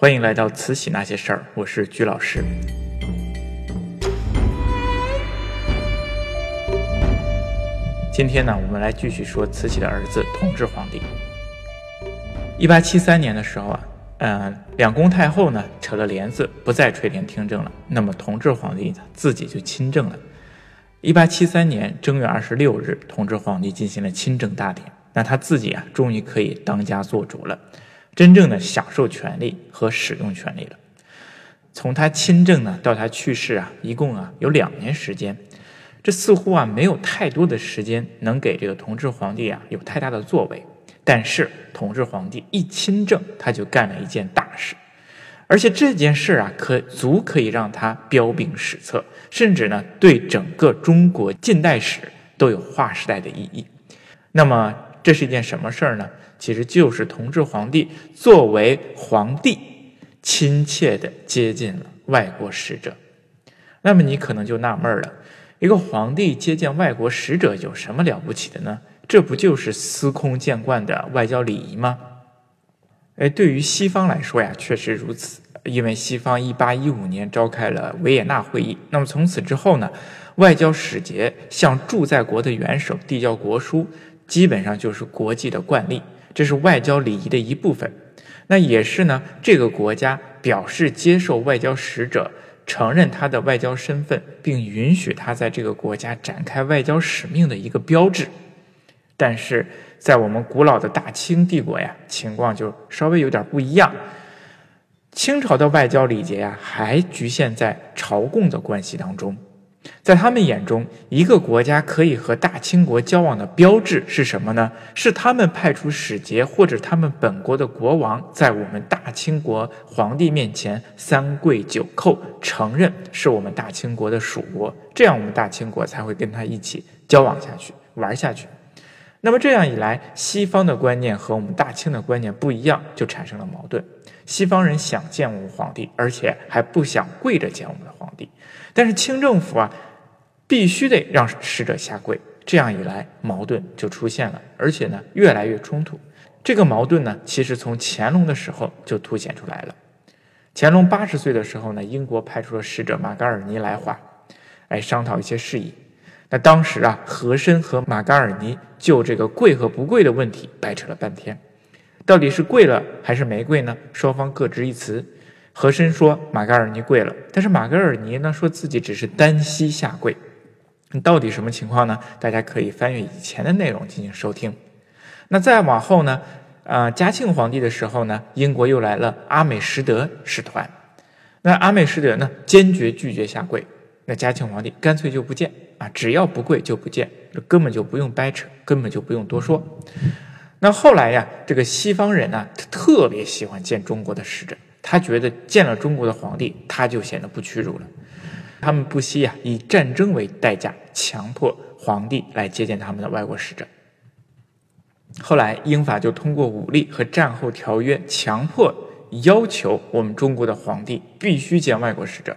[0.00, 2.42] 欢迎来到慈禧那些事儿，我是鞠老师。
[8.10, 11.02] 今天呢，我们来继续说慈禧的儿子同治皇帝。
[12.58, 13.80] 一八七三年的时候啊，
[14.20, 17.70] 嗯，两宫太后呢扯了帘子，不再垂帘听政了。
[17.86, 20.18] 那么同治皇帝呢自己就亲政了。
[21.02, 24.90] 一八七三年正月二十六日，同治皇帝进行了亲政大典。
[25.12, 27.58] 那他自己啊，终于可以当家做主了，
[28.14, 30.76] 真正的享受权力和使用权力了。
[31.72, 35.36] 从他亲政呢到他去世啊，一共啊有两年时间。
[36.02, 40.64] 这似乎啊没有太多的时间能给这个同治皇帝啊有太大的作为，
[41.04, 44.74] 但是同治皇帝一亲政，他就干了一件大事，
[45.46, 52.00] 而且这件事啊可足可以让他彪炳史册，甚至呢对整个中国近代史
[52.38, 53.66] 都有划时代的意义。
[54.32, 56.08] 那么这是一件什么事儿呢？
[56.38, 59.58] 其实就是同治皇帝作为皇帝，
[60.22, 62.96] 亲切的接近了外国使者。
[63.82, 65.12] 那么你可能就纳闷了。
[65.58, 68.80] 一个皇帝接见外国使者有什么了不起的呢？
[69.06, 71.98] 这不就是司空见惯的外交礼仪吗？
[73.16, 75.42] 哎，对于西方来说呀，确实如此。
[75.64, 79.90] 因为西方一八一五年召开了维也纳会议，那么从此之后呢，
[80.36, 83.86] 外交使节向驻在国的元首递交国书，
[84.30, 86.00] 基本上就是国际的惯例，
[86.32, 87.92] 这是外交礼仪的一部分。
[88.46, 92.30] 那也是呢，这个国家表示接受外交使者。
[92.66, 98.28] 承认他的外交身份，并允许他在这个国家展开外交使命的一个标志，
[99.16, 99.66] 但是
[99.98, 103.92] 在我们古老的大清帝国呀，情况就稍微有点不一样。
[105.10, 109.36] 清朝的外交礼节呀，还局限在朝贡的关系当中。
[110.02, 114.72] 在他们眼中，一个国家可以和大清国交往的标志是什么呢？
[114.94, 128.48] 是他们派出使节，或者他们本国的国王在我们大清国皇帝面前三跪九叩，承认是我们大清国的属国，这样我们大清国才会跟他一起交往下去、玩下去。
[129.20, 133.84] 那么这样一来，西方的观念和我们大清的观念不一样，就产生了矛盾。
[134.24, 138.30] 西方人想见我们皇帝，而且还不想跪着见我们的皇帝，
[138.72, 139.70] 但是清政府啊。
[140.50, 145.96] 必须得让使者下跪，这样一来矛盾就出现了，而且呢越来越冲突。
[146.42, 149.74] 这个矛盾呢，其实从乾隆的时候就凸显出来了。
[150.52, 153.96] 乾隆八十岁的时候呢，英国派出了使者马嘎尔尼来华，
[154.66, 155.72] 来商讨一些事宜。
[156.30, 161.38] 那当时啊，和珅和马嘎尔尼就这个跪和不跪的问题掰扯了半天，
[162.04, 163.76] 到底是跪了还是没跪呢？
[163.92, 165.06] 双方各执一词。
[165.52, 170.16] 和珅说马嘎尔尼跪了，但是马嘎尔尼呢说自己只是单膝下跪。
[171.02, 171.98] 到底什么情况呢？
[172.18, 174.54] 大家可以翻阅以前的内容进行收听。
[175.28, 176.20] 那再往后呢？
[176.64, 180.68] 啊，嘉庆皇帝的时候呢，英国又来了阿美什德使团。
[181.42, 183.66] 那阿美什德呢，坚决拒绝下跪。
[184.04, 187.10] 那嘉庆皇帝干脆就不见啊，只要不跪就不见，
[187.48, 189.80] 根本就不用掰扯，根本就不用多说。
[190.58, 197.86] 那后来呀，这个西方人呢，他特别喜欢见中国的使者，他觉得见了中国的皇帝，他就显得不屈辱了。
[198.60, 203.66] 他们不惜啊，以战争为代价，强迫皇帝来接见他们的外国使者。
[205.20, 208.72] 后来，英法就通过武力和战后条约，强迫
[209.22, 212.36] 要求我们中国的皇帝必须见外国使者。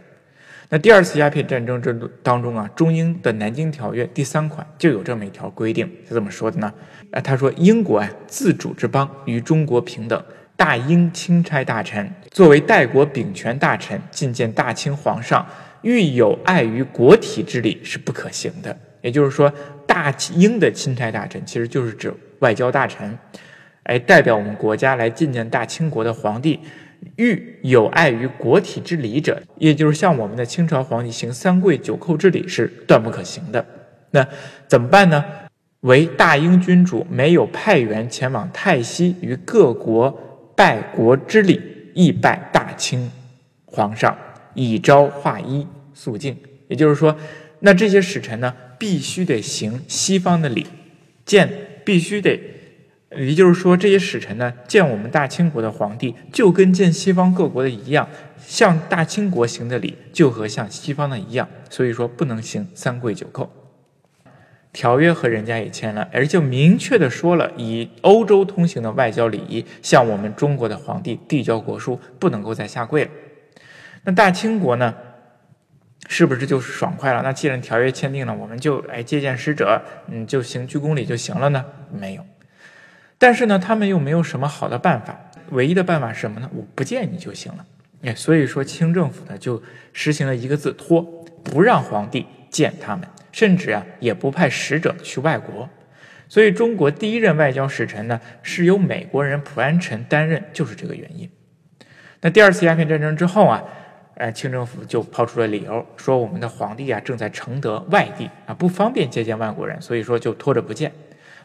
[0.69, 6.73] 那第二次鸦片战争这当中啊，中英的南京条约第三款就有这么一条规定，是怎么说的呢？
[7.11, 10.23] 啊，他说：“英国啊，自主之邦与中国平等，
[10.55, 15.45] 大英钦差大臣作为代国秉权大臣觐见大清皇上。”
[15.83, 18.75] 欲有碍于国体之礼是不可行的。
[19.01, 19.53] 也就是说，
[19.85, 23.17] 大英的钦差大臣其实就是指外交大臣，
[23.83, 26.57] 哎，代表我们国家来觐见大清国的皇帝，
[27.17, 33.65] 欲有碍于国体之礼者，也就是向我们的清朝皇帝行三跪九叩之礼是断不可行的。
[34.11, 34.25] 那
[34.67, 35.23] 怎么办呢？
[35.81, 40.09] 为大英君主没有派员前往泰西与各国
[40.55, 41.59] 拜国之礼，
[41.93, 43.11] 亦拜大清
[43.65, 44.17] 皇上。
[44.55, 46.37] 以昭化一肃静，
[46.67, 47.15] 也就是说，
[47.59, 50.67] 那这些使臣呢，必须得行西方的礼，
[51.25, 51.49] 见
[51.85, 52.39] 必须得，
[53.15, 58.07] 也就是说，这些使臣呢，见我们大清国的皇帝，就跟见西方各国的一样，
[58.45, 63.47] 向大清国行的礼，就和向西方的一样，所以说不能行三跪九叩。
[64.73, 73.11] 条约和人家也签了，而且明确的说了，以欧洲通行的外交礼仪，向我们中国的皇帝递交国书，不能够再下跪了。
[74.03, 74.95] 那大清国呢，
[76.07, 77.21] 是不是就是爽快了？
[77.23, 81.65] 那既然条约签订了，我们就哎接见使者，嗯，就行鞠躬礼就行了呢？
[81.91, 82.25] 没有。
[83.17, 85.17] 但是呢，他们又没有什么好的办法。
[85.49, 86.49] 唯一的办法是什么呢？
[86.53, 87.65] 我不见你就行了。
[88.03, 89.61] 哎，所以说清政府呢就
[89.93, 91.01] 实行了一个字拖，
[91.43, 95.69] 不让皇帝见他们，甚至啊也不派使者去外国。
[96.27, 101.29] 所以中国第一任外交使臣呢是由美国人普安臣担任，就是这个原因。
[102.21, 103.63] 那第二次鸦片战争之后啊，
[104.15, 110.91] 呃，清政府就抛出了理由，说我们的皇帝啊正在承德外地啊，不方便接见外国人，所以说就拖着不见。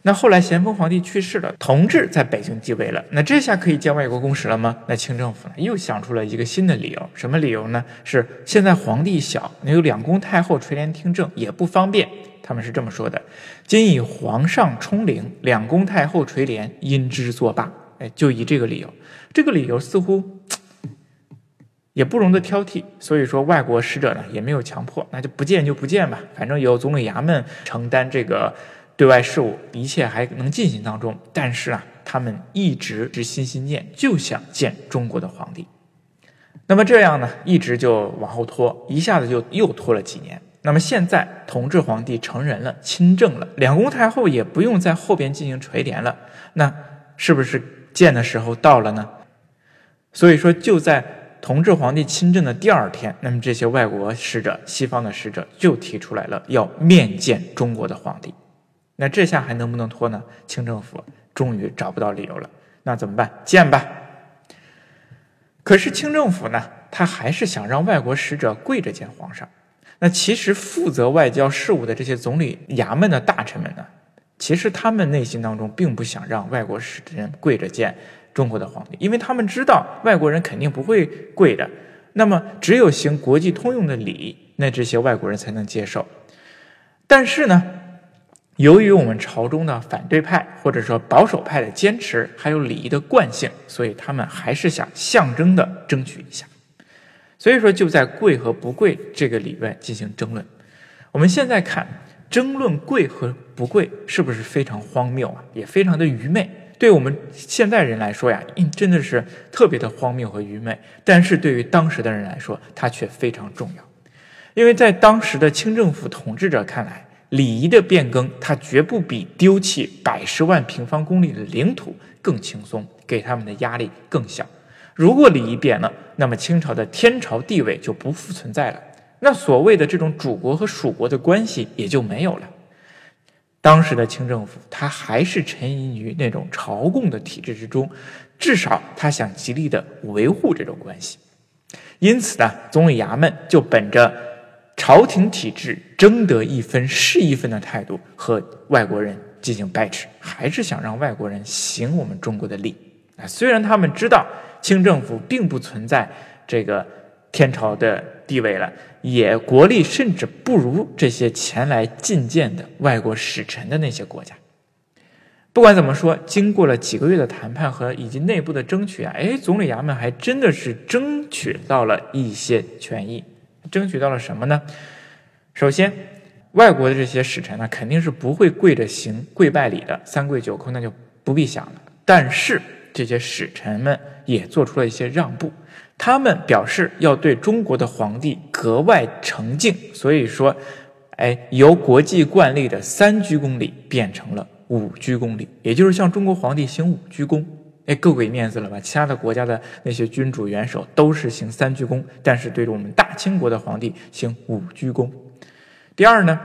[0.02, 4.76] 那后来咸丰皇帝去世了，同治在北京继位了，那这下可以见外国公使了吗？
[4.86, 7.84] 那清政府呢又想出了一个新的理由，什么理由呢？
[8.04, 12.08] 是现在皇帝小，那有两宫太后垂帘听政也不方便。
[12.42, 13.20] 他们是这么说的：
[13.66, 17.70] 今以皇上冲灵，两宫太后垂帘，因之作罢。
[17.98, 18.88] 哎，就以这个理由，
[19.34, 20.22] 这个理由似乎
[21.98, 22.84] 也不容得挑剔。
[23.00, 28.54] 所以说，外国使者呢也没有强迫，那就不见就不见吧，反正由总理衙门承担这个。
[28.96, 35.68] 对外事务一切还能进行当中，但是啊，他们一直是心心念，就想见中国的皇帝。
[36.66, 40.42] 那么这样呢，一直就往后拖，一下子就又拖了几年。
[40.62, 46.16] 那么现在同治皇帝成人了，亲政了，两宫太后也不用在后边进行垂帘了，
[46.54, 46.74] 那
[47.16, 47.62] 是不是
[47.94, 49.08] 见的时候到了呢？
[50.12, 51.04] 所以说，就在
[51.40, 58.34] 同治皇帝亲政的第二天，那么这些外国使者、西方的使者就提出来了，要面见中国的皇帝。
[58.96, 60.22] 那这下还能不能拖呢？
[60.46, 61.04] 清政府
[61.34, 62.50] 终于找不到理由了，
[62.82, 63.30] 那怎么办？
[63.44, 63.86] 见吧。
[65.62, 69.48] 可是清政府呢，他还是想让外国使者跪着见皇上。
[70.00, 73.84] 那其实负责外交事务的这些总理衙门的大臣们呢，
[74.38, 77.96] 其实他们内心当中并不想让外国使臣跪着见
[78.38, 81.04] 中国的皇帝，因为他们知道外国人肯定不会
[81.34, 81.68] 跪的。
[82.12, 86.06] 那么只有行国际通用的礼，那这些外国人才能接受。
[87.08, 87.60] 但是呢？
[88.54, 96.46] 由于我们朝中的反对派或者说保守派的坚持，还有礼仪的惯性，所以他们还是想象征的争取一下。
[97.38, 100.46] 所以说，就在跪和不跪这个里面进行争论。
[101.10, 101.84] 我们现在看
[102.30, 105.42] 争论跪和不跪是不是非常荒谬啊？
[105.54, 106.48] 也非常的愚昧。
[106.78, 108.42] 对我们现代人来说呀，
[108.74, 110.78] 真的是特别的荒谬和愚昧。
[111.04, 113.82] 但是对于当时的人来说，它却非常重要，
[114.54, 117.04] 因为在当时的清政府统治者看来。
[117.30, 124.46] 礼仪的变更，它绝不比丢弃百十万平方公里的领土更轻松，给他们的压力更小。
[124.94, 128.80] 如果礼仪变了，那么清朝的天朝地位就不复存在了，
[129.20, 132.48] 那所谓的这种主国和属国的关系也就没有了。
[133.60, 137.90] 当时的清政府，他还是沉吟于那种朝贡的体制之中，
[138.38, 141.18] 至少他想极力的维护这种关系。
[141.98, 144.28] 因此呢，总理衙门就本着。
[144.80, 152.76] 朝廷体制争得一分是一分的态度和外国人进行掰扯，还是想让外国人行我们中国的礼
[153.16, 153.26] 啊？
[153.26, 154.24] 虽然他们知道
[154.62, 156.08] 清政府并不存在
[156.46, 156.86] 这个
[157.32, 158.72] 天朝的地位了，
[159.02, 164.36] 也国力甚至不如这些前来觐见的外国使臣的那些国家。
[165.52, 173.24] 不管怎么说，经过了几个月的谈判和以及内部的争取啊，哎，总理衙门还真的是争取到了一些权益。
[173.70, 174.62] 争取到了什么呢？
[175.54, 175.92] 首先，
[176.52, 180.92] 外国的这些使臣呢，肯定是不会跪着行跪拜礼的，三跪九叩那就
[181.24, 181.82] 不必想了。
[182.04, 185.52] 但是这些使臣们也做出了一些让步，
[185.98, 190.54] 他们表示要对中国的皇帝格外崇敬，所以说，
[191.16, 197.44] 哎，由国际惯例的三鞠躬礼变成了五鞠躬礼，也就是向中国皇帝行五鞠躬。
[197.86, 198.78] 哎，够给面子了吧？
[198.78, 205.10] 其他的国家的那些君主元首都是行三鞠躬，但是对着我们大清国的皇帝行五鞠躬。
[205.96, 206.38] 第二呢，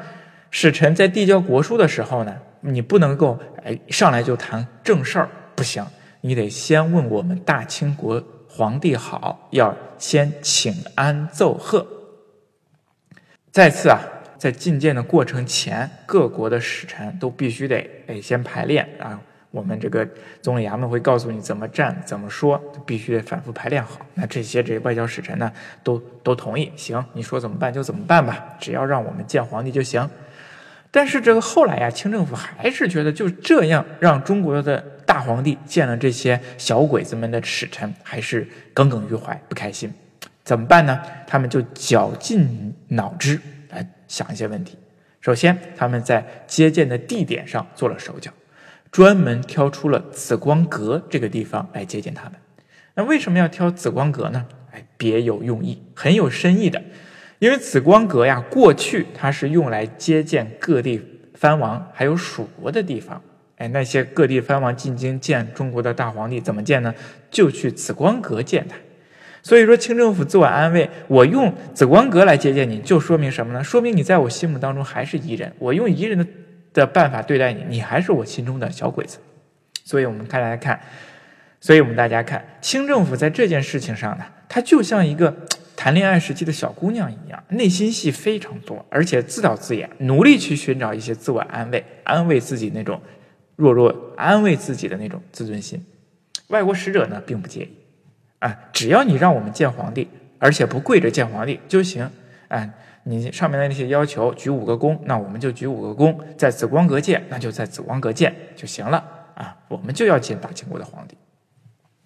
[0.51, 5.85] 使臣在递交国书的时候呢，你不能够哎上来就谈正事儿，不行，
[6.21, 8.23] 你得先问我们大清国
[8.55, 11.87] 皇帝好，要先请安奏贺。
[13.51, 13.99] 再次啊，
[14.37, 19.19] 在觐见的过程前，各国的使臣都必须得哎先排练啊。
[19.49, 20.07] 我们这个
[20.39, 24.05] 总理衙门会告诉你怎么站、怎么说，必须得反复排练好。
[24.13, 25.51] 那这些这些外交使臣呢，
[25.83, 30.07] 都都同意，行，你说怎么办就怎么办吧，只要让我们见皇帝就行。
[30.91, 39.91] 但是这个后来呀，清政府还是觉得就这样让中国的大皇帝见了这些小鬼子们的使臣，还是耿耿于怀，不开心。
[40.43, 40.99] 怎么办呢？
[41.25, 44.77] 他们就绞尽脑汁来想一些问题。
[45.21, 48.31] 首先，他们在接见的地点上做了手脚。
[48.91, 52.33] 专门挑出了紫光阁这个地方来接见他们。
[52.93, 54.45] 那为什么要挑紫光阁呢？
[54.71, 56.79] 哎，别有用意，很有深意的。
[57.39, 61.01] 因为紫光阁呀，过去它是用来接见各地
[61.33, 63.19] 藩王还有蜀国的地方。
[63.57, 66.93] 哎，那些各地藩王进京见中国的大皇帝，怎么见呢？
[67.29, 68.75] 就去紫光阁见他。
[69.43, 73.63] 所以说，清政府自我安慰，我用紫光阁来接见你，就说明什么呢？
[73.63, 76.25] 说明你在我心目当中还是夷人，我用夷人的
[76.73, 79.19] 的办法对待你，你还是我心中的小鬼子。
[79.83, 80.79] 所以我们看来看，
[81.59, 85.35] 所以我们大家看，清政府在这件事情上呢，他就像一个
[85.75, 92.99] 谈恋爱时期的小姑娘一样，内心戏非常多，而且自导自演，努力去寻找一些自我安慰，安慰自己那种。
[93.55, 95.85] 弱弱安慰自己的那种自尊心，
[96.47, 97.77] 外国使者呢并不介意，
[98.39, 102.09] 啊，只要你让我们见皇帝，而且不跪着见皇帝就行，
[102.47, 102.67] 啊，
[103.03, 109.03] 你上面的那些要求，举五个躬，那我们就举五个躬，在紫光阁见，那就在紫光阁见就行了，
[109.35, 111.15] 啊，我们就要见大清国的皇帝。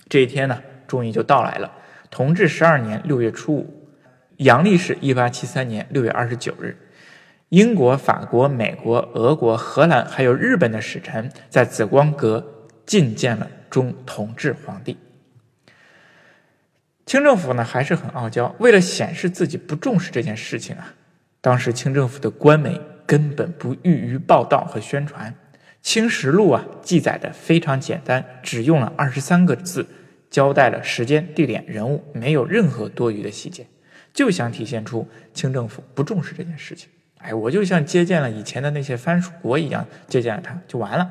[0.09, 1.71] 这一天呢，终于就到来了，
[2.09, 3.89] 同治十二年六月初五，
[4.37, 6.77] 阳历是一八七三年六月二十九日。
[7.49, 14.97] 英国、法国、美国、俄国、荷兰还有日本的使臣在紫光阁觐见了中同治皇帝。
[17.05, 20.93] 清政府呢还是很傲娇，为了显示自己不重视这件事情啊，
[21.39, 25.31] 当时清政府的官媒根本不予于报道和宣传，
[25.81, 29.87] 《清实录》啊记载的非常简单，只用了二十三个字，
[30.29, 33.65] 交代了时间、地点、人物，没有任何多余的细节，
[34.13, 36.89] 就想体现出清政府不重视这件事情。
[37.19, 41.09] 哎，我就像接见了以前的那些藩属国一样，接见了他就完了。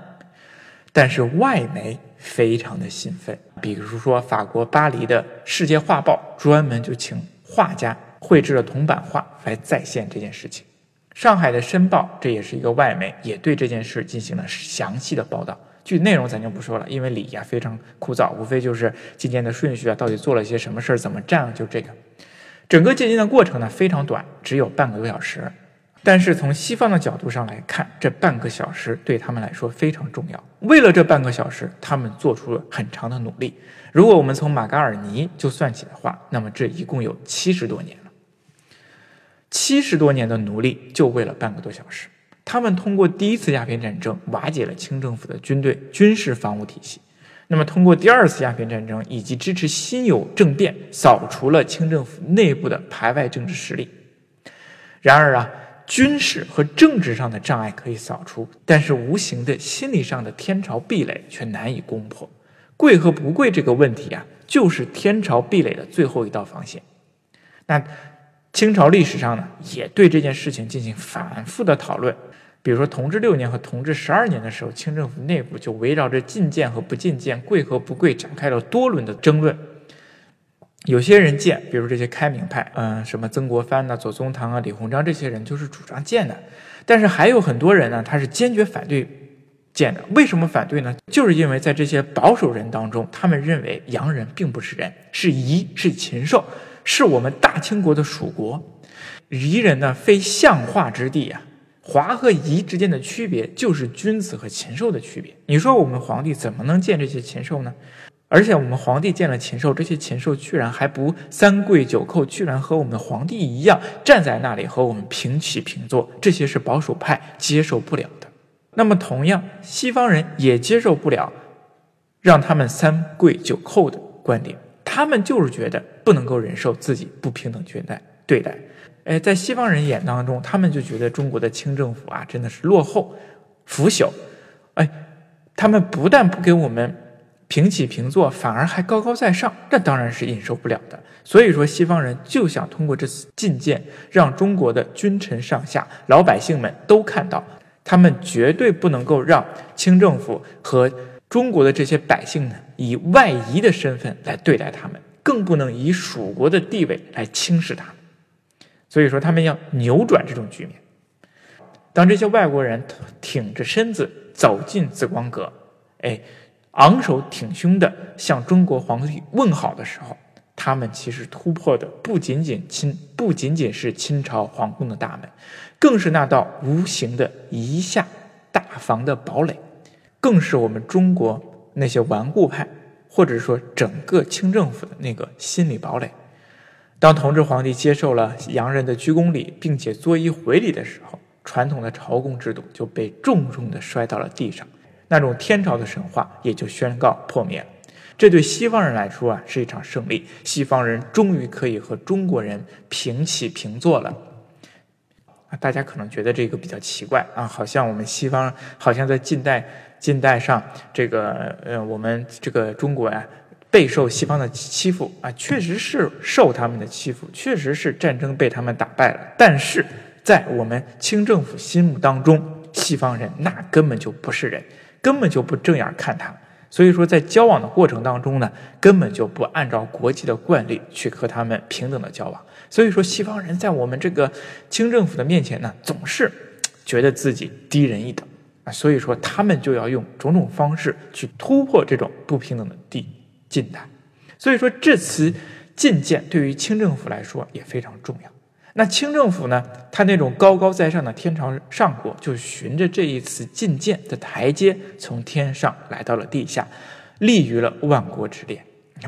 [0.92, 10.64] 但是外媒非常的兴奋，比如说法国巴黎的《世界画报》专门就请画家绘制了铜版画来再现这件事情。
[11.14, 15.58] 上海的《申报》这也是一个外媒，也对这件事进行了详细的报道。
[15.84, 21.90] 具体内容咱就不说了，因为礼仪啊非常枯燥，无非就是觐见的顺序啊，到底做了些什么事儿，怎么站，就这个。
[22.68, 25.52] 整个觐见的过程呢非常短，只有半个多小时。
[26.06, 30.44] 但是从西方的角度上来看，这半个小时对他们来说非常重要。
[30.60, 33.52] 为了这半个小时，他们做出了很长的努力。
[33.90, 38.12] 如果我们从马嘎尔尼就算起的话，那么这一共有七十多年了。
[39.50, 42.06] 七十多年的努力，就为了半个多小时。
[42.44, 47.00] 他们通过第一次鸦片战争瓦解了清政府的军队军事防务体系，
[47.48, 53.90] 那么通过第二次鸦片战争以及支持辛酉政变，扫除了清政府内部的排外政治势力。
[55.02, 55.50] 然而啊。
[55.86, 62.28] 军事和政治上的障碍可以扫除，但是无形的心理上的天朝壁垒却难以攻破。
[62.76, 66.82] 贵和不贵这个问题啊，就是天朝壁垒的最后一道防线。
[67.66, 67.82] 那
[68.52, 72.14] 清朝历史上呢，也对这件事情进行反复的讨论。
[72.62, 79.56] 比如说，同治六年和同治十二年的时候，清政府内部就围绕着进谏和不进谏、贵和不贵展开了多轮的争论。
[80.86, 86.36] 有些人建，比如这些开明派，嗯，什么曾国藩呐、左宗棠啊、李鸿章这些人就是主张建的，
[86.84, 89.06] 但是还有很多人呢，他是坚决反对
[89.74, 90.04] 建的。
[90.14, 90.96] 为什么反对呢？
[91.12, 96.44] 就是因为在这些保守人当中，他们认为洋人并不是人，是夷，是禽兽，
[96.84, 98.80] 是我们大清国的属国。
[99.28, 101.42] 夷人呢，非象化之地啊。
[101.80, 105.32] 华和夷之间的区别，就是君子和禽兽的区别。
[105.46, 107.72] 你说我们皇帝怎么能建这些禽兽呢？
[108.28, 118.26] 而且我们皇帝见了禽兽，这些禽兽居然还不三跪九叩，居然和我们皇帝一样站在那里和我们平起平坐，这些是保守派接受不了的。
[118.74, 121.32] 那么同样，西方人也接受不了
[122.20, 128.58] 让他们三跪九叩的观点，他们就是觉得不能够忍受自己不平等对待对待。
[129.04, 133.14] 哎，在西方人眼当中，他们就觉得中国的清政府啊真的是落后、
[133.66, 134.10] 腐朽。
[134.74, 134.90] 哎，
[135.54, 136.92] 他们不但不给我们。
[137.48, 140.98] 平起平坐，反而还高高在上，这当然是忍受不了的。
[141.22, 147.44] 所以说，西方人就想通过这次觐见，让中国的君臣上下、老百姓们都看到，
[147.84, 149.44] 他们绝对不能够让
[149.76, 150.90] 清政府和
[151.28, 157.94] 中国的这些百姓呢，以外夷的身份来对待他们，更不能以属国的地位来轻视他们。
[158.88, 160.74] 所以说，他们要扭转这种局面。
[161.92, 162.82] 当这些外国人
[163.20, 165.52] 挺着身子走进紫光阁，
[166.00, 166.20] 哎。
[166.76, 170.16] 昂首挺胸地向中国皇帝问好的时候，
[170.54, 175.28] 他们其实突破的不仅仅清，不仅仅是清朝皇宫的大门，
[175.78, 178.06] 更是那道无形的夷夏
[178.52, 179.58] 大防的堡垒，
[180.20, 181.42] 更是我们中国
[181.72, 182.68] 那些顽固派，
[183.08, 186.10] 或者说整个清政府的那个心理堡垒。
[186.98, 194.66] 当同治皇帝接受了洋人的鞠躬礼，并且作揖回礼的时候，传统的朝贡制度就被重重地摔到了地上。
[195.08, 197.64] 那种天朝的神话也就宣告破灭，
[198.18, 204.14] 这对西方人来说啊是一场胜利，西方人终于可以和中国人平起平坐了。
[205.48, 209.64] 啊，大家可能觉得这个比较奇怪啊，好像我们西方好像在近代
[210.00, 210.60] 近代上
[210.92, 213.24] 这个呃，我们这个中国呀，
[213.70, 219.20] 备受西方的欺负啊，确实是受他们的欺负，确实是战争被他们打败了。
[219.38, 219.86] 但是
[220.24, 224.60] 在我们清政府心目当中，西方人那根本就不是人，
[225.06, 226.34] 根本就不正眼看他。
[226.68, 232.42] 所以说，在交往的过程当中呢，根本就不按照国际的惯例去和他们平等的交往。
[232.68, 234.28] 所以说，西方人在我们这个
[234.68, 236.28] 清政府的面前呢，总是
[236.84, 238.26] 觉得自己低人一等
[238.64, 238.72] 啊。
[238.72, 243.06] 所以说，他们就要用种种方式去突破这种不平等的地
[243.48, 243.88] 近代。
[244.36, 245.32] 所以说，这次
[245.76, 248.30] 觐见对于清政府来说也非常重要。
[248.78, 249.64] 那清政府呢？
[249.90, 256.68] 他那种高高在上的天朝上国，就循着这一次觐见的台阶，从天上来到了地下，
[257.20, 258.62] 立于了万国之列。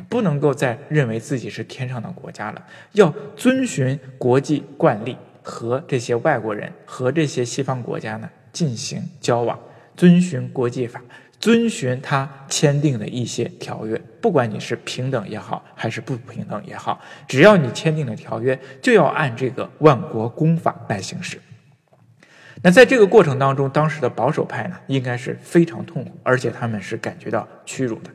[0.09, 9.59] 不能够再认为自己是天上的国家了，要遵循国际惯例，和这些外国人和这些西方国家呢进行交往，
[9.95, 11.03] 遵循国际法。
[11.39, 21.41] 遵循他签订的一些条约，不管你是平等也好，还是不平等也好，只要你签订了条约，就要按这个万国公法来行事。
[22.63, 28.11] 那在这个过程当中，当时的保守派呢，应该是非常痛苦，而且他们是感觉到屈辱的，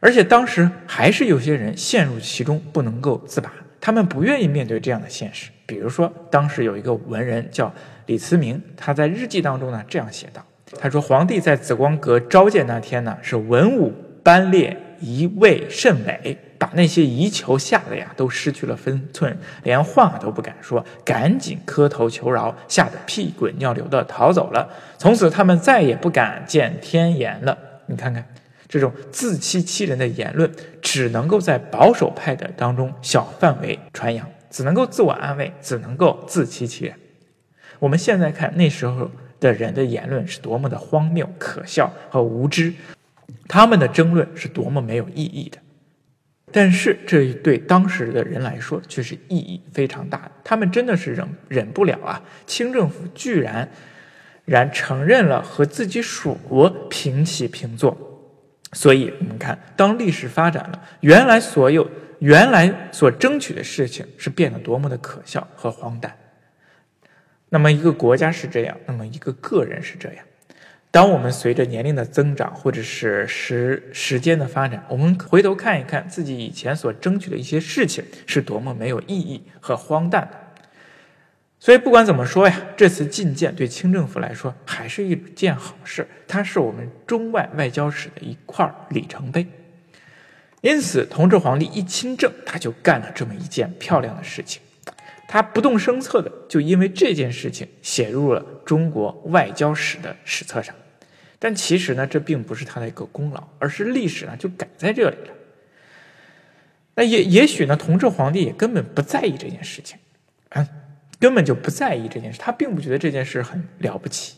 [0.00, 5.50] 而且当时还是有些人陷入其中不能够自拔，他们不愿意面对这样的现实。
[5.66, 7.72] 比如说，当时有一个文人叫
[8.06, 10.44] 李慈铭，他在日记当中呢这样写道。
[10.80, 13.92] 他说：“皇帝在紫光阁召见那天呢，是文武
[14.24, 24.68] 班列，一位甚美，把那些遗求吓得呀，都失去了分寸，连话都不敢说，赶紧磕头求饶，吓得屁滚尿流的逃走了。
[24.98, 27.56] 从此他们再也不敢见天颜了。
[27.86, 28.26] 你看看，
[28.68, 30.50] 这种自欺欺人的言论，
[30.80, 36.94] 只能够在保守派的当中小范围传扬，只能够自我安慰，只能够自欺欺人。
[37.78, 42.72] 我们现在看那时候。”的人的言论是多么的荒谬、可笑和无知，
[43.48, 45.58] 他们的争论是多么没有意义的。
[46.52, 50.32] 但是这对当时的人来说却是意义非常大的。
[50.44, 52.22] 他们真的是忍忍不了啊！
[52.46, 53.68] 清政府居然
[54.44, 57.96] 然承认了和自己蜀国平起平坐。
[58.72, 61.88] 所以我们看，当历史发展了，原来所有
[62.20, 66.16] 原来所争取的事情是变得多么的可笑和荒诞。
[67.48, 70.24] 那么一个国家是这样，那么一个个人是这样。
[70.96, 80.38] 当我们随着年龄的增长，或者是时时间的发展，我们回头看一看自己以前所争取的一些事情，是多么没有意义和荒诞的。
[81.60, 89.46] 所以不管怎么说呀，这次觐见对清政府来说还是一件好事，它是我们中外外交史的一块里程碑。
[90.62, 94.62] 因此，同治皇帝一亲政，他就干了这么一件漂亮的事情。
[95.28, 100.74] 他不动声色的就因为这件事情写入了中国外交史的史册上，
[101.38, 105.34] 但其实呢，这并不是他的一个功劳，而是历史呢就改在这里了。
[106.94, 109.98] 那也也许呢，同治皇帝也根本不在意这件事情，
[110.48, 110.66] 啊，
[111.20, 114.36] 根本就不在意这件事，他并不觉得这件事很了不起。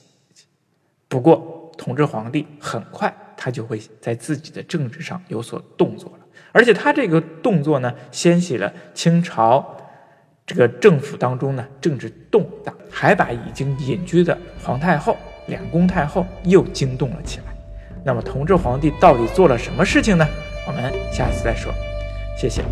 [1.06, 9.76] 不过，同治皇帝很快他就会在自己的政治上有所动作了，而且他这个动作呢，掀起了清朝。
[10.44, 15.14] 这个政府当中呢，政治动荡，还把已经隐居的皇太后、
[15.48, 17.44] 两宫太后又惊动了起来。
[18.04, 20.26] 那么，同治皇帝到底做了什么事情呢？
[20.66, 21.72] 我们下次再说。
[22.36, 22.62] 谢谢。